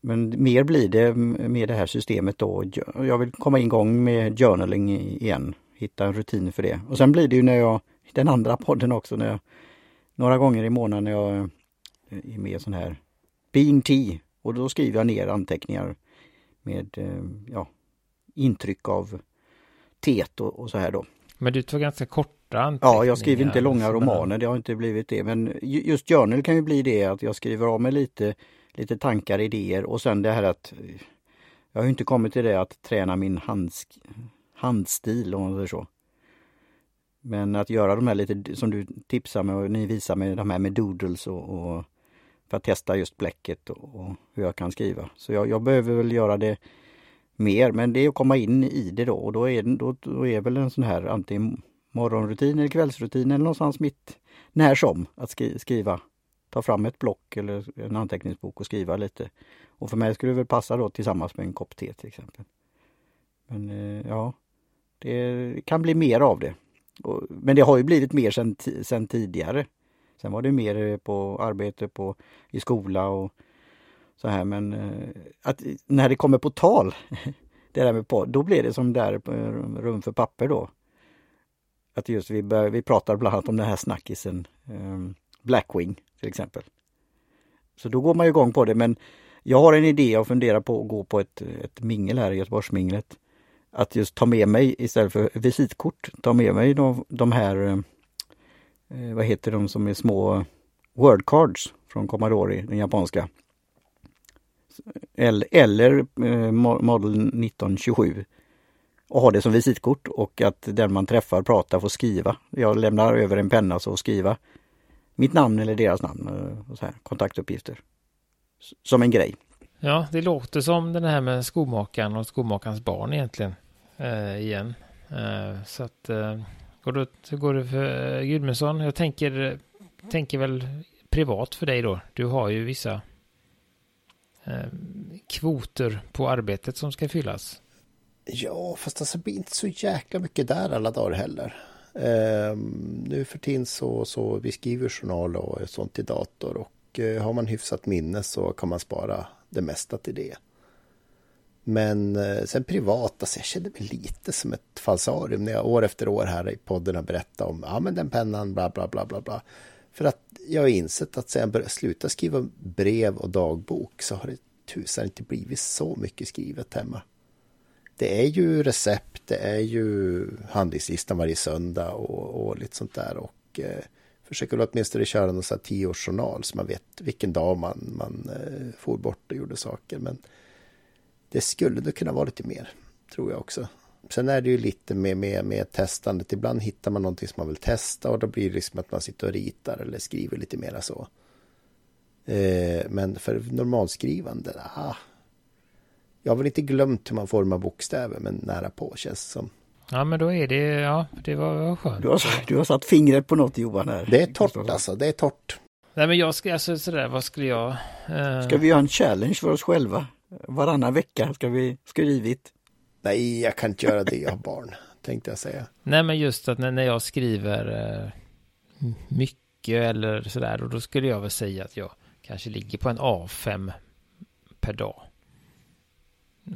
[0.00, 2.64] Men mer blir det med det här systemet då.
[2.94, 5.54] Jag vill komma igång med journaling igen.
[5.74, 6.80] Hitta en rutin för det.
[6.88, 7.80] Och sen blir det ju när jag,
[8.12, 9.40] den andra podden också, när jag,
[10.14, 12.96] några gånger i månaden när jag eh, är med i sån här
[13.52, 14.18] Being Tea.
[14.42, 15.96] Och då skriver jag ner anteckningar
[16.62, 17.68] med eh, ja,
[18.34, 19.20] intryck av
[20.00, 21.04] teet och, och så här då.
[21.38, 22.06] Men du tar ganska
[22.48, 22.94] korta anteckningar?
[22.94, 25.24] Ja, jag skriver inte långa romaner, det har inte blivit det.
[25.24, 28.34] Men just journal kan ju bli det att jag skriver av mig lite,
[28.74, 30.72] lite tankar, idéer och sen det här att
[31.72, 33.98] jag har inte kommit till det att träna min handsk,
[34.54, 35.86] handstil om man säger så.
[37.20, 40.50] Men att göra de här lite som du tipsar med och ni visar med de
[40.50, 41.84] här med doodles och, och
[42.48, 45.10] för att testa just bläcket och, och, hur jag kan skriva.
[45.16, 46.56] Så jag, jag, behöver väl göra det
[47.36, 50.26] mer men det är att komma in i det då och då är, då, då
[50.26, 51.62] är väl en sån här antingen
[51.96, 54.18] morgonrutin eller kvällsrutin eller någonstans mitt
[54.52, 56.00] när som att skri, skriva.
[56.50, 59.30] Ta fram ett block eller en anteckningsbok och skriva lite.
[59.68, 62.44] Och för mig skulle det väl passa då tillsammans med en kopp te till exempel.
[63.46, 64.32] Men eh, ja,
[64.98, 66.54] det kan bli mer av det.
[67.28, 69.66] Men det har ju blivit mer sen, sen tidigare.
[70.22, 72.14] Sen var det mer eh, på arbete på,
[72.50, 73.32] i skola och
[74.16, 75.08] så här men eh,
[75.42, 76.94] att när det kommer på tal,
[77.72, 80.70] det där med podd, då blir det som där eh, rum för papper då.
[81.96, 86.28] Att just vi, bör, vi pratar bland annat om den här snackisen um, Blackwing till
[86.28, 86.62] exempel.
[87.76, 88.96] Så då går man igång på det men
[89.42, 92.36] jag har en idé och funderar på att gå på ett, ett mingel här i
[92.36, 93.16] Göteborgsminglet
[93.70, 97.84] att just ta med mig istället för visitkort, ta med mig de, de här, ehm,
[98.88, 100.44] eh, vad heter de som är små
[100.94, 103.28] wordcards från Commodore, den japanska.
[105.14, 108.24] Eller, eller eh, Model 1927
[109.08, 112.36] och ha det som visitkort och att den man träffar pratar får skriva.
[112.50, 114.36] Jag lämnar över en penna så skriva
[115.14, 117.80] mitt namn eller deras namn eh, och så här, kontaktuppgifter.
[118.82, 119.34] Som en grej.
[119.80, 123.54] Ja, det låter som den här med skomakaren och skomakarens barn egentligen
[123.96, 124.74] eh, igen.
[125.08, 126.40] Eh, så att eh,
[126.82, 128.80] går, det, går det för eh, Gudmundsson?
[128.80, 129.58] Jag tänker,
[130.10, 130.66] tänker väl
[131.10, 132.00] privat för dig då.
[132.12, 133.00] Du har ju vissa
[134.44, 134.66] eh,
[135.28, 137.60] kvoter på arbetet som ska fyllas.
[138.28, 141.56] Ja, fast alltså, det blir inte så jäkla mycket där alla dagar heller.
[141.94, 142.56] Eh,
[143.04, 147.32] nu för tiden så, så vi skriver journal och sånt i dator och eh, har
[147.32, 150.36] man hyfsat minne så kan man spara det mesta till det.
[151.64, 155.84] Men eh, sen privat, alltså jag känner mig lite som ett falsarium när jag år
[155.84, 159.06] efter år här i podden har berättat om ja men den pennan, bla bla bla
[159.06, 159.42] bla bla.
[159.92, 164.14] För att jag har insett att sen jag började sluta skriva brev och dagbok så
[164.14, 164.38] har det
[164.74, 167.02] tusan inte blivit så mycket skrivet hemma.
[167.96, 173.16] Det är ju recept, det är ju handlingslistan varje söndag och, och lite sånt där
[173.16, 173.84] och eh,
[174.24, 178.30] försöker väl åtminstone köra någon sån här tioårsjournal så man vet vilken dag man, man
[178.34, 179.98] eh, for bort och gjorde saker.
[179.98, 180.18] Men
[181.28, 182.72] det skulle det kunna vara lite mer,
[183.14, 183.68] tror jag också.
[184.10, 186.32] Sen är det ju lite med, med, med testandet.
[186.32, 189.00] Ibland hittar man någonting som man vill testa och då blir det liksom att man
[189.00, 191.08] sitter och ritar eller skriver lite mera så.
[192.24, 194.96] Eh, men för normalskrivande, ah,
[196.26, 199.50] jag har väl inte glömt hur man formar bokstäver, men nära på känns det som.
[199.90, 202.02] Ja, men då är det, ja, det var skönt.
[202.02, 204.06] Du har, du har satt fingret på något Johan här.
[204.10, 205.60] Det är torrt alltså, det är torrt.
[205.94, 207.76] Nej, men jag ska, alltså sådär, vad skulle jag?
[208.08, 208.42] Eh...
[208.42, 210.06] Ska vi göra en challenge för oss själva?
[210.48, 212.52] Varannan vecka ska vi skrivit.
[213.02, 214.70] Nej, jag kan inte göra det, jag har barn,
[215.02, 215.66] tänkte jag säga.
[215.82, 218.10] Nej, men just att när, när jag skriver eh,
[219.08, 221.90] mycket eller sådär, och då skulle jag väl säga att jag
[222.22, 223.72] kanske ligger på en A5
[224.60, 225.05] per dag.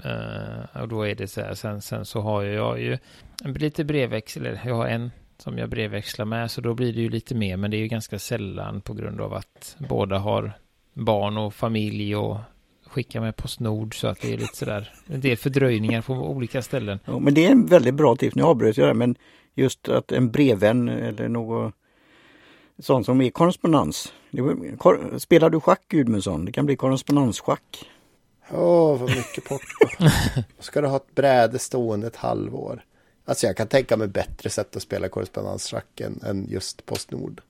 [0.05, 2.99] Uh, och då är det så här, sen, sen så har jag ju
[3.43, 7.35] lite brevväxel, jag har en som jag brevväxlar med, så då blir det ju lite
[7.35, 10.53] mer, men det är ju ganska sällan på grund av att båda har
[10.95, 12.39] barn och familj och
[12.87, 16.99] skickar med Postnord så att det är lite sådär en del fördröjningar på olika ställen.
[17.05, 19.15] Ja, men det är en väldigt bra tips, nu avbröt jag det, men
[19.55, 21.75] just att en brevvän eller något
[22.79, 24.13] sånt som är korrespondens.
[25.19, 26.45] Spelar du schack Gudmundsson?
[26.45, 27.91] Det kan bli korrespondensschack.
[28.53, 30.07] Åh, vad mycket porto.
[30.59, 32.85] Ska du ha ett bräde stående ett halvår?
[33.25, 37.41] Alltså jag kan tänka mig bättre sätt att spela korrespondensschack än, än just Postnord.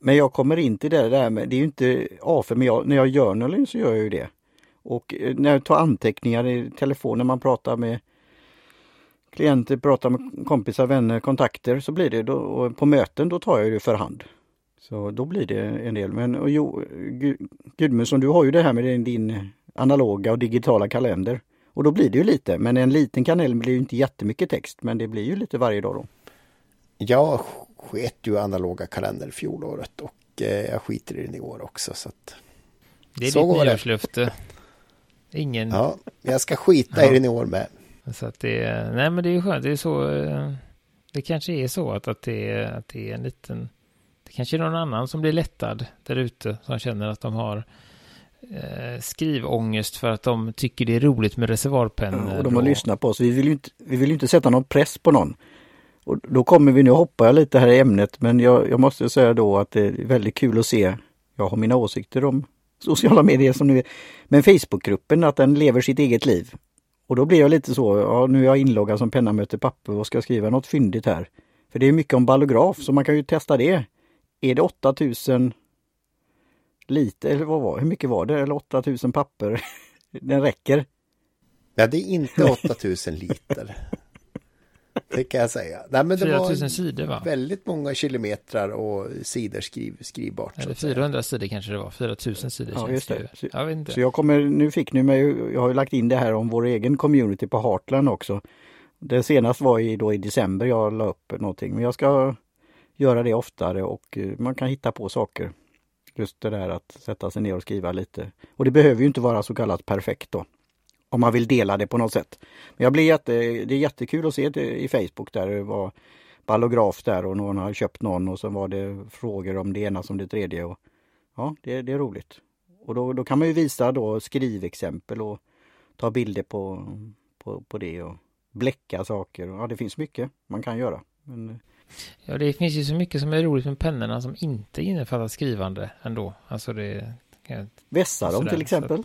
[0.00, 2.66] Men jag kommer in till det där med, det är ju inte A för men
[2.66, 4.28] jag, när jag gör journaling så gör jag ju det.
[4.82, 8.00] Och eh, när jag tar anteckningar i telefonen, man pratar med
[9.30, 13.58] klienter, pratar med kompisar, vänner, kontakter så blir det då, och på möten då tar
[13.58, 14.24] jag det för hand.
[14.80, 16.12] Så då blir det en del.
[16.12, 16.82] Men och jo,
[17.76, 21.40] Gudmundsson, du har ju det här med din, din analoga och digitala kalender.
[21.74, 24.82] Och då blir det ju lite, men en liten kanal blir ju inte jättemycket text,
[24.82, 26.06] men det blir ju lite varje dag då.
[26.98, 27.40] Jag
[27.76, 31.94] sket ju analoga kalender fjolåret och eh, jag skiter i den i år också.
[31.94, 32.34] Så att...
[33.14, 34.32] Det är så ditt nyårslöfte.
[35.30, 35.68] Ingen...
[35.68, 37.10] Ja, jag ska skita ja.
[37.10, 37.66] i den i år med.
[38.14, 40.52] Så att det är, nej men det är ju skönt, det är så, eh,
[41.12, 43.68] det kanske är så att, att, det, är, att det är en liten,
[44.24, 47.64] det kanske är någon annan som blir lättad där ute som känner att de har
[48.50, 52.30] eh, skrivångest för att de tycker det är roligt med reservoarpennor.
[52.30, 52.68] Ja, och de har och...
[52.68, 53.20] lyssnat på oss.
[53.20, 55.36] Vi vill ju inte, vi vill inte sätta någon press på någon.
[56.04, 59.10] Och då kommer vi, nu hoppar jag lite här i ämnet, men jag, jag måste
[59.10, 60.96] säga då att det är väldigt kul att se.
[61.36, 62.44] Jag har mina åsikter om
[62.78, 63.84] sociala medier som nu är.
[64.24, 66.54] Men Facebookgruppen, att den lever sitt eget liv.
[67.06, 69.92] Och då blir jag lite så, ja nu är jag inloggad som penna möter papper,
[69.92, 71.28] vad ska skriva något fyndigt här?
[71.72, 73.84] För det är mycket om ballograf så man kan ju testa det.
[74.40, 75.52] Är det 8000
[76.92, 78.40] liter, eller vad var hur mycket var det?
[78.40, 79.64] Eller 8000 papper?
[80.10, 80.84] Den räcker.
[81.74, 83.76] Ja, det är inte 8000 liter.
[85.08, 85.78] Det kan jag säga.
[85.90, 87.22] Nej, men det 4000 sidor va?
[87.24, 90.58] Väldigt många kilometrar och sidor skriv, skrivbart.
[90.58, 91.90] Eller 400 sidor kanske det var.
[91.90, 93.28] 4000 sidor ja, just det.
[93.34, 93.92] Så, jag vet inte.
[93.92, 95.20] Så jag kommer, nu fick ni mig,
[95.52, 98.40] jag har ju lagt in det här om vår egen community på Heartland också.
[98.98, 101.74] Det senaste var i, då i december jag la upp någonting.
[101.74, 102.34] Men jag ska
[102.96, 105.52] göra det oftare och eh, man kan hitta på saker.
[106.14, 108.32] Just det där att sätta sig ner och skriva lite.
[108.56, 110.44] Och det behöver ju inte vara så kallat perfekt då.
[111.08, 112.38] Om man vill dela det på något sätt.
[112.76, 113.32] Men jag blir jätte,
[113.64, 115.92] det är jättekul att se det i Facebook där det var
[116.46, 120.02] ballograf där och någon har köpt någon och så var det frågor om det ena
[120.02, 120.64] som det tredje.
[120.64, 120.78] Och,
[121.36, 122.40] ja, det, det är roligt.
[122.86, 125.38] Och då, då kan man ju visa då skrivexempel och
[125.96, 126.86] ta bilder på,
[127.38, 128.16] på, på det och
[128.50, 129.46] bläcka saker.
[129.46, 131.00] Ja, det finns mycket man kan göra.
[131.22, 131.60] Men,
[132.24, 135.90] Ja, det finns ju så mycket som är roligt med pennorna som inte innefattar skrivande
[136.02, 136.34] ändå.
[136.48, 137.12] Alltså det...
[137.88, 139.02] Vässa dem till exempel?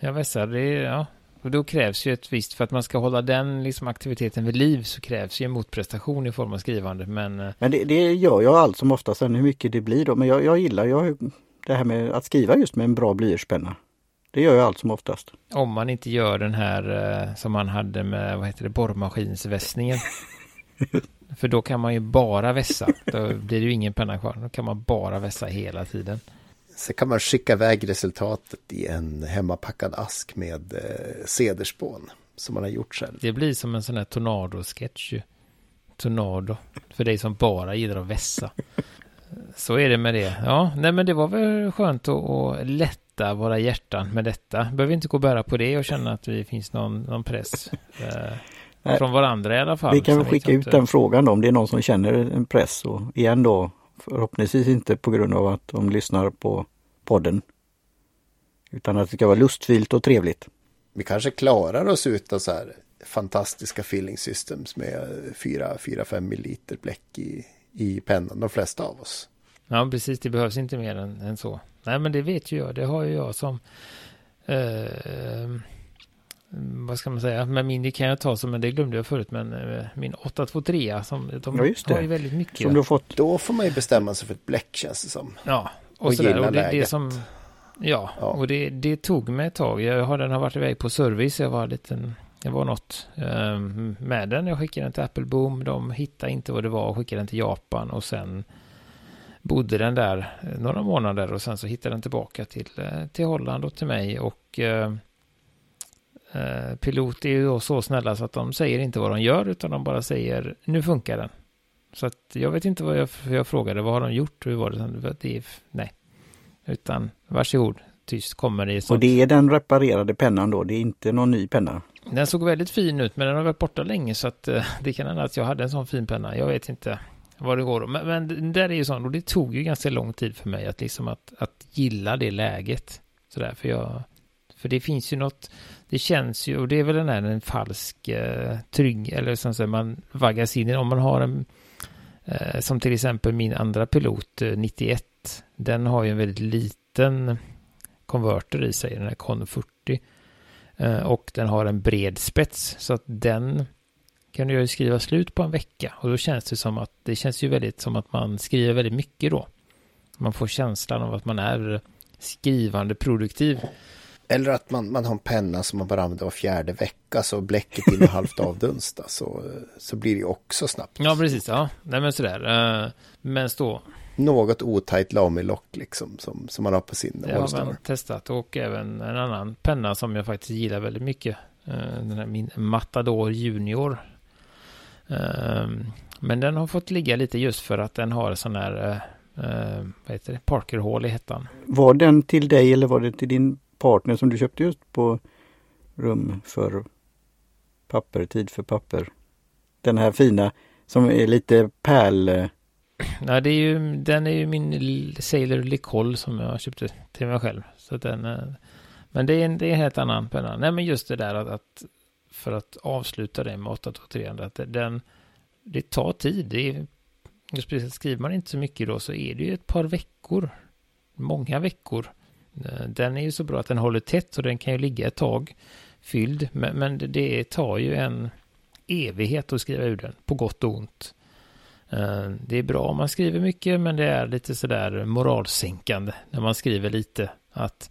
[0.00, 1.06] ja, vässa, det ja.
[1.42, 4.56] Och då krävs ju ett visst, för att man ska hålla den liksom aktiviteten vid
[4.56, 7.06] liv så krävs ju en motprestation i form av skrivande.
[7.06, 10.16] Men, eh, men det, det gör jag allt som oftast, hur mycket det blir då.
[10.16, 11.16] Men jag, jag gillar jag,
[11.66, 13.76] det här med att skriva just med en bra blyertspenna.
[14.30, 15.32] Det gör jag allt som oftast.
[15.52, 19.98] Om man inte gör den här eh, som man hade med, vad heter det, borrmaskinsvässningen.
[21.38, 22.86] För då kan man ju bara vässa.
[23.04, 24.38] Då blir det ju ingen penna kvar.
[24.42, 26.20] Då kan man bara vässa hela tiden.
[26.76, 32.62] Så kan man skicka iväg resultatet i en hemmapackad ask med eh, cederspån som man
[32.62, 33.18] har gjort själv.
[33.20, 35.22] Det blir som en sån här tornado-sketch ju.
[35.96, 36.56] Tornado.
[36.90, 38.50] För dig som bara gillar att vässa.
[39.56, 40.36] Så är det med det.
[40.44, 44.64] Ja, nej men det var väl skönt att, att lätta våra hjärtan med detta.
[44.64, 47.70] Behöver inte gå och bära på det och känna att det finns någon, någon press.
[48.96, 49.94] Från varandra i alla fall.
[49.94, 52.44] Vi kan väl skicka ut den frågan då, om det är någon som känner en
[52.44, 52.84] press.
[52.84, 56.66] Och igen då, förhoppningsvis inte på grund av att de lyssnar på
[57.04, 57.42] podden.
[58.70, 60.48] Utan att det ska vara lustfyllt och trevligt.
[60.92, 62.72] Vi kanske klarar oss utan så här
[63.04, 69.28] fantastiska filling systems med 4-5 milliliter bläck i, i pennan, de flesta av oss.
[69.66, 70.20] Ja, precis.
[70.20, 71.60] Det behövs inte mer än, än så.
[71.82, 72.74] Nej, men det vet ju jag.
[72.74, 73.58] Det har ju jag som
[74.46, 75.48] eh,
[76.50, 79.30] vad ska man säga, men min kan jag ta som, men det glömde jag förut,
[79.30, 81.94] men eh, min 823 som de ja, just det.
[81.94, 82.58] har ju väldigt mycket.
[82.58, 83.16] Som du har fått.
[83.16, 85.34] Då får man ju bestämma sig för ett bläck känns det som.
[85.44, 86.38] Ja, och, och sådär.
[86.38, 87.10] Och det, det som,
[87.80, 89.80] ja, ja, och det, det tog mig ett tag.
[89.80, 91.40] Jag har den har varit iväg på service.
[91.40, 94.46] Jag var liten, det var något um, med den.
[94.46, 95.64] Jag skickade den till Apple Boom.
[95.64, 98.44] De hittade inte vad det var och skickade den till Japan och sen
[99.42, 103.64] bodde den där några månader och sen så hittade den tillbaka till, eh, till Holland
[103.64, 104.92] och till mig och uh, Eh,
[106.80, 109.70] pilot är ju då så snälla så att de säger inte vad de gör utan
[109.70, 111.28] de bara säger nu funkar den.
[111.92, 114.46] Så att jag vet inte vad jag, jag frågade, vad har de gjort?
[114.46, 115.16] Hur var det?
[115.20, 115.92] det är, nej,
[116.66, 118.80] utan varsågod, tyst kommer det.
[118.80, 118.96] Sånt.
[118.96, 121.82] Och det är den reparerade pennan då, det är inte någon ny penna?
[122.12, 124.92] Den såg väldigt fin ut men den har varit borta länge så att uh, det
[124.92, 126.36] kan hända att jag hade en sån fin penna.
[126.36, 126.98] Jag vet inte
[127.38, 127.86] vad det går.
[127.86, 130.66] Men, men där är ju sånt och det tog ju ganska lång tid för mig
[130.66, 133.00] att liksom att, att gilla det läget.
[133.28, 134.02] Sådär, för jag,
[134.56, 135.50] för det finns ju något,
[135.88, 139.54] det känns ju, och det är väl den här en falsk eh, trygg, eller som
[139.54, 141.44] säger man vaggas in i, om man har en,
[142.24, 145.04] eh, som till exempel min andra pilot, eh, 91,
[145.56, 147.38] den har ju en väldigt liten
[148.06, 150.00] konverter i sig, den här Con 40.
[150.76, 153.66] Eh, och den har en bred spets, så att den
[154.32, 155.94] kan du ju skriva slut på en vecka.
[155.96, 158.94] Och då känns det som att, det känns ju väldigt som att man skriver väldigt
[158.94, 159.48] mycket då.
[160.18, 161.80] Man får känslan av att man är
[162.18, 163.60] skrivande produktiv.
[164.28, 167.40] Eller att man, man har en penna som man bara använder var fjärde vecka så
[167.40, 169.42] bläcket hinner halvt avdunsta så,
[169.78, 170.98] så blir det också snabbt.
[171.00, 171.48] Ja, precis.
[171.48, 172.40] Ja, nej men sådär.
[172.84, 173.82] Uh, men stå.
[174.16, 178.56] Något otajt lamilock liksom som, som man har på sin Det har man testat och
[178.56, 181.36] även en annan penna som jag faktiskt gillar väldigt mycket.
[181.68, 183.98] Uh, den här min Matador Junior.
[185.10, 185.68] Uh,
[186.20, 189.02] men den har fått ligga lite just för att den har sån här,
[189.38, 191.48] uh, vad heter det, Parker-hål i hettan.
[191.66, 195.18] Var den till dig eller var det till din partner som du köpte just på
[195.94, 196.84] rum för
[197.88, 199.08] papper, tid för papper.
[199.80, 200.52] Den här fina
[200.86, 202.48] som är lite pärl...
[203.20, 207.40] Nej, det är ju, den är ju min Sailor Licol som jag köpte till mig
[207.40, 207.62] själv.
[207.76, 208.48] Så den, eh,
[209.10, 210.56] men det är en, det är en helt annan penna.
[210.56, 211.84] Nej, men just det där att, att
[212.30, 215.00] för att avsluta det med 823, att den,
[215.64, 216.46] det tar tid.
[216.46, 216.86] Det är,
[217.52, 220.50] just precis, skriver man inte så mycket då så är det ju ett par veckor.
[221.14, 222.12] Många veckor
[222.64, 225.06] Eh, den är ju så bra att den håller tätt och den kan ju ligga
[225.06, 225.56] ett tag
[226.00, 226.48] fylld.
[226.52, 228.30] Men, men det tar ju en
[228.86, 231.14] evighet att skriva ur den, på gott och ont.
[231.90, 236.40] Eh, det är bra om man skriver mycket, men det är lite sådär moralsänkande när
[236.40, 237.30] man skriver lite.
[237.52, 237.90] Att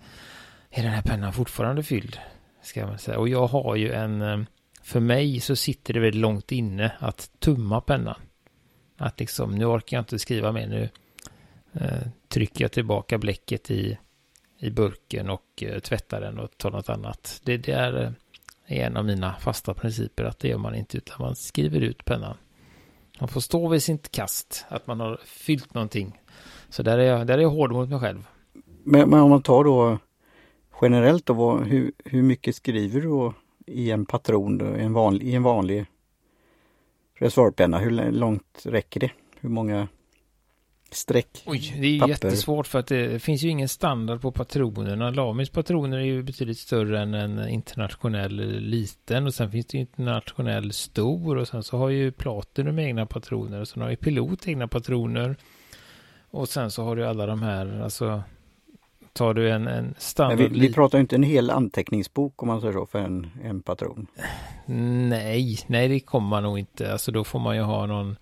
[0.70, 2.20] är den här pennan fortfarande fylld?
[2.62, 3.20] Ska man säga.
[3.20, 4.40] Och jag har ju en, eh,
[4.84, 8.20] för mig så sitter det väldigt långt inne att tumma pennan.
[8.98, 10.90] Att liksom, nu orkar jag inte skriva mer, nu
[11.74, 13.98] eh, trycker jag tillbaka bläcket i,
[14.60, 17.42] i burken och eh, tvätta den och ta något annat.
[17.44, 18.12] Det, det är, eh,
[18.66, 22.38] en av mina fasta principer att det gör man inte utan man skriver ut pennan.
[23.20, 26.22] Man får stå vid sitt kast, att man har fyllt någonting.
[26.70, 28.28] Så där är jag, där är jag hård mot mig själv.
[28.84, 29.98] Men, men om man tar då
[30.82, 33.34] generellt då, vad, hur, hur mycket skriver du då
[33.66, 35.86] i en patron, då, en vanlig, i en vanlig
[37.14, 37.78] reservoarpenna?
[37.78, 39.12] Hur långt räcker det?
[39.40, 39.88] Hur många
[40.94, 41.44] streck?
[41.46, 42.10] Oj, det är papper.
[42.10, 45.10] jättesvårt för att det finns ju ingen standard på patronerna.
[45.10, 50.74] Lamis patroner är ju betydligt större än en internationell liten och sen finns det internationell
[50.74, 54.68] stor och sen så har ju Platinum egna patroner och sen har ju Pilot egna
[54.68, 55.36] patroner.
[56.32, 58.24] Och sen så har du alla de här, alltså
[59.14, 60.52] tar du en, en standard...
[60.52, 64.08] vi, vi pratar inte en hel anteckningsbok om man säger så för en, en patron.
[65.10, 66.92] Nej, nej det kommer man nog inte.
[66.92, 68.16] Alltså då får man ju ha någon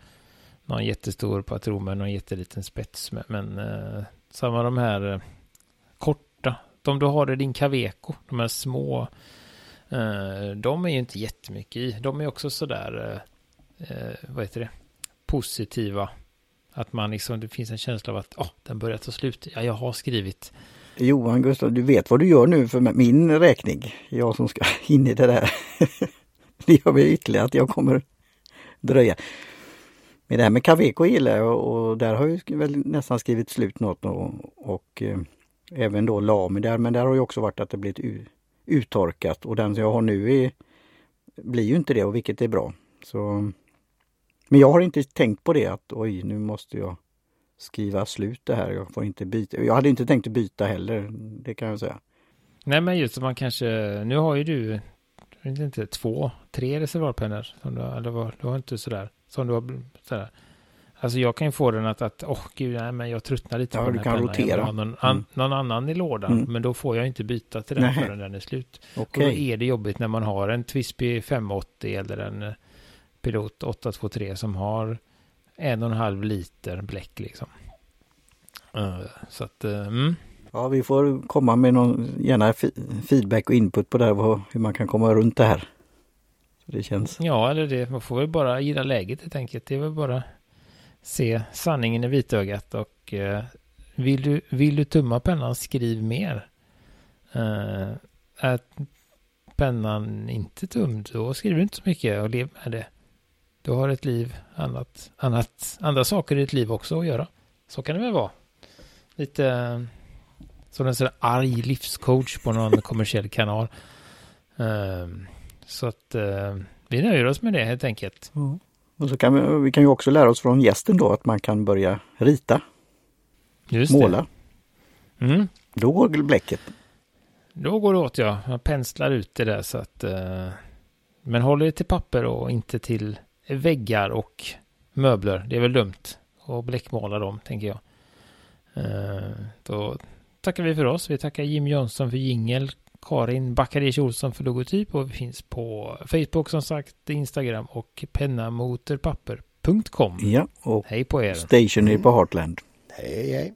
[0.66, 3.12] någon jättestor patron med någon jätteliten spets.
[3.12, 5.20] Men, men eh, samma de här eh,
[5.98, 9.08] korta, de du har i din Caveco, de här små,
[9.90, 11.92] eh, de är ju inte jättemycket i.
[12.02, 13.22] De är också sådär,
[13.78, 14.70] eh, eh, vad heter det,
[15.26, 16.10] positiva.
[16.74, 19.48] Att man liksom, det finns en känsla av att oh, den börjar ta slut.
[19.56, 20.54] Ja, jag har skrivit.
[20.98, 23.94] Johan Gustav, du vet vad du gör nu för min räkning.
[24.10, 25.52] Jag som ska in i det där.
[26.66, 28.02] det gör mig ytterligare att jag kommer
[28.82, 29.16] dröja.
[30.28, 33.80] Men det här med Caveco gillar jag och där har jag väl nästan skrivit slut
[33.80, 35.18] något och, och eh,
[35.72, 38.30] även då Lami där men där har ju också varit att det blivit
[38.66, 40.52] uttorkat och den jag har nu är,
[41.36, 42.74] blir ju inte det och vilket är bra.
[43.04, 43.52] Så,
[44.48, 46.98] men jag har inte tänkt på det att oj nu måste jag
[47.58, 48.72] skriva slut det här.
[48.72, 49.64] Jag får inte byta.
[49.64, 51.08] Jag hade inte tänkt att byta heller,
[51.44, 52.00] det kan jag säga.
[52.66, 53.66] Nej men just man kanske,
[54.06, 54.80] nu har ju du,
[55.44, 57.48] inte, två, tre reservoarpennor.
[57.64, 59.10] Eller du har inte sådär.
[59.36, 60.30] Som du har sådär.
[61.00, 63.60] Alltså jag kan ju få den att, att åh oh, gud, nej, men jag tröttnar
[63.60, 64.66] lite ja, på den här kan rotera.
[64.66, 64.96] Någon, mm.
[65.00, 66.54] an, någon, annan i lådan, mm.
[66.54, 67.94] men då får jag inte byta till den nej.
[67.94, 68.82] förrän den är slut.
[68.96, 69.26] Okay.
[69.26, 72.54] Och då är det jobbigt när man har en Twisby 580 eller en eh,
[73.22, 74.98] Pilot 823 som har
[75.56, 77.48] en och en halv liter bläck liksom.
[78.78, 80.16] Uh, så att, uh, mm.
[80.52, 82.54] Ja, vi får komma med någon, gärna
[83.10, 85.70] feedback och input på det här, hur man kan komma runt det här.
[86.66, 87.18] Det känns...
[87.20, 89.66] Ja, eller det, man får väl bara gilla läget helt enkelt.
[89.66, 90.24] Det är väl bara
[91.02, 93.44] se sanningen i vitögat och eh,
[93.96, 96.50] vill, du, vill du tumma pennan, skriv mer.
[97.32, 97.90] Eh,
[98.38, 98.60] är
[99.56, 102.86] pennan inte tumd, då skriver du inte så mycket och lev med det.
[103.62, 107.28] Du har ett liv, annat, annat, andra saker i ditt liv också att göra.
[107.68, 108.32] Så kan det väl vara.
[109.16, 109.82] Lite eh,
[110.72, 113.68] som en sån arg livscoach på någon kommersiell kanal.
[114.56, 115.28] Um,
[115.66, 116.56] så att eh,
[116.88, 118.32] vi nöjer oss med det helt enkelt.
[118.36, 118.60] Mm.
[118.98, 121.40] Och så kan vi, vi kan ju också lära oss från gästen då att man
[121.40, 122.62] kan börja rita.
[123.70, 124.26] Just måla.
[125.20, 125.48] Mm.
[125.74, 126.60] Då går bläcket.
[127.54, 128.40] Då går det åt ja.
[128.48, 130.50] Man penslar ut det där så att eh,
[131.22, 134.44] men håller det till papper och inte till väggar och
[134.94, 135.46] möbler.
[135.50, 137.80] Det är väl dumt att bläckmåla dem tänker jag.
[138.74, 139.32] Eh,
[139.64, 139.98] då
[140.42, 141.10] tackar vi för oss.
[141.10, 142.72] Vi tackar Jim Jönsson för jingel.
[143.06, 150.18] Karin Backaric Olsson för logotyp och vi finns på Facebook som sagt, Instagram och pennamotorpapper.com.
[150.22, 151.34] Ja, och hej på er.
[151.34, 152.62] Stationery på Heartland.
[152.90, 153.54] Hej, hej.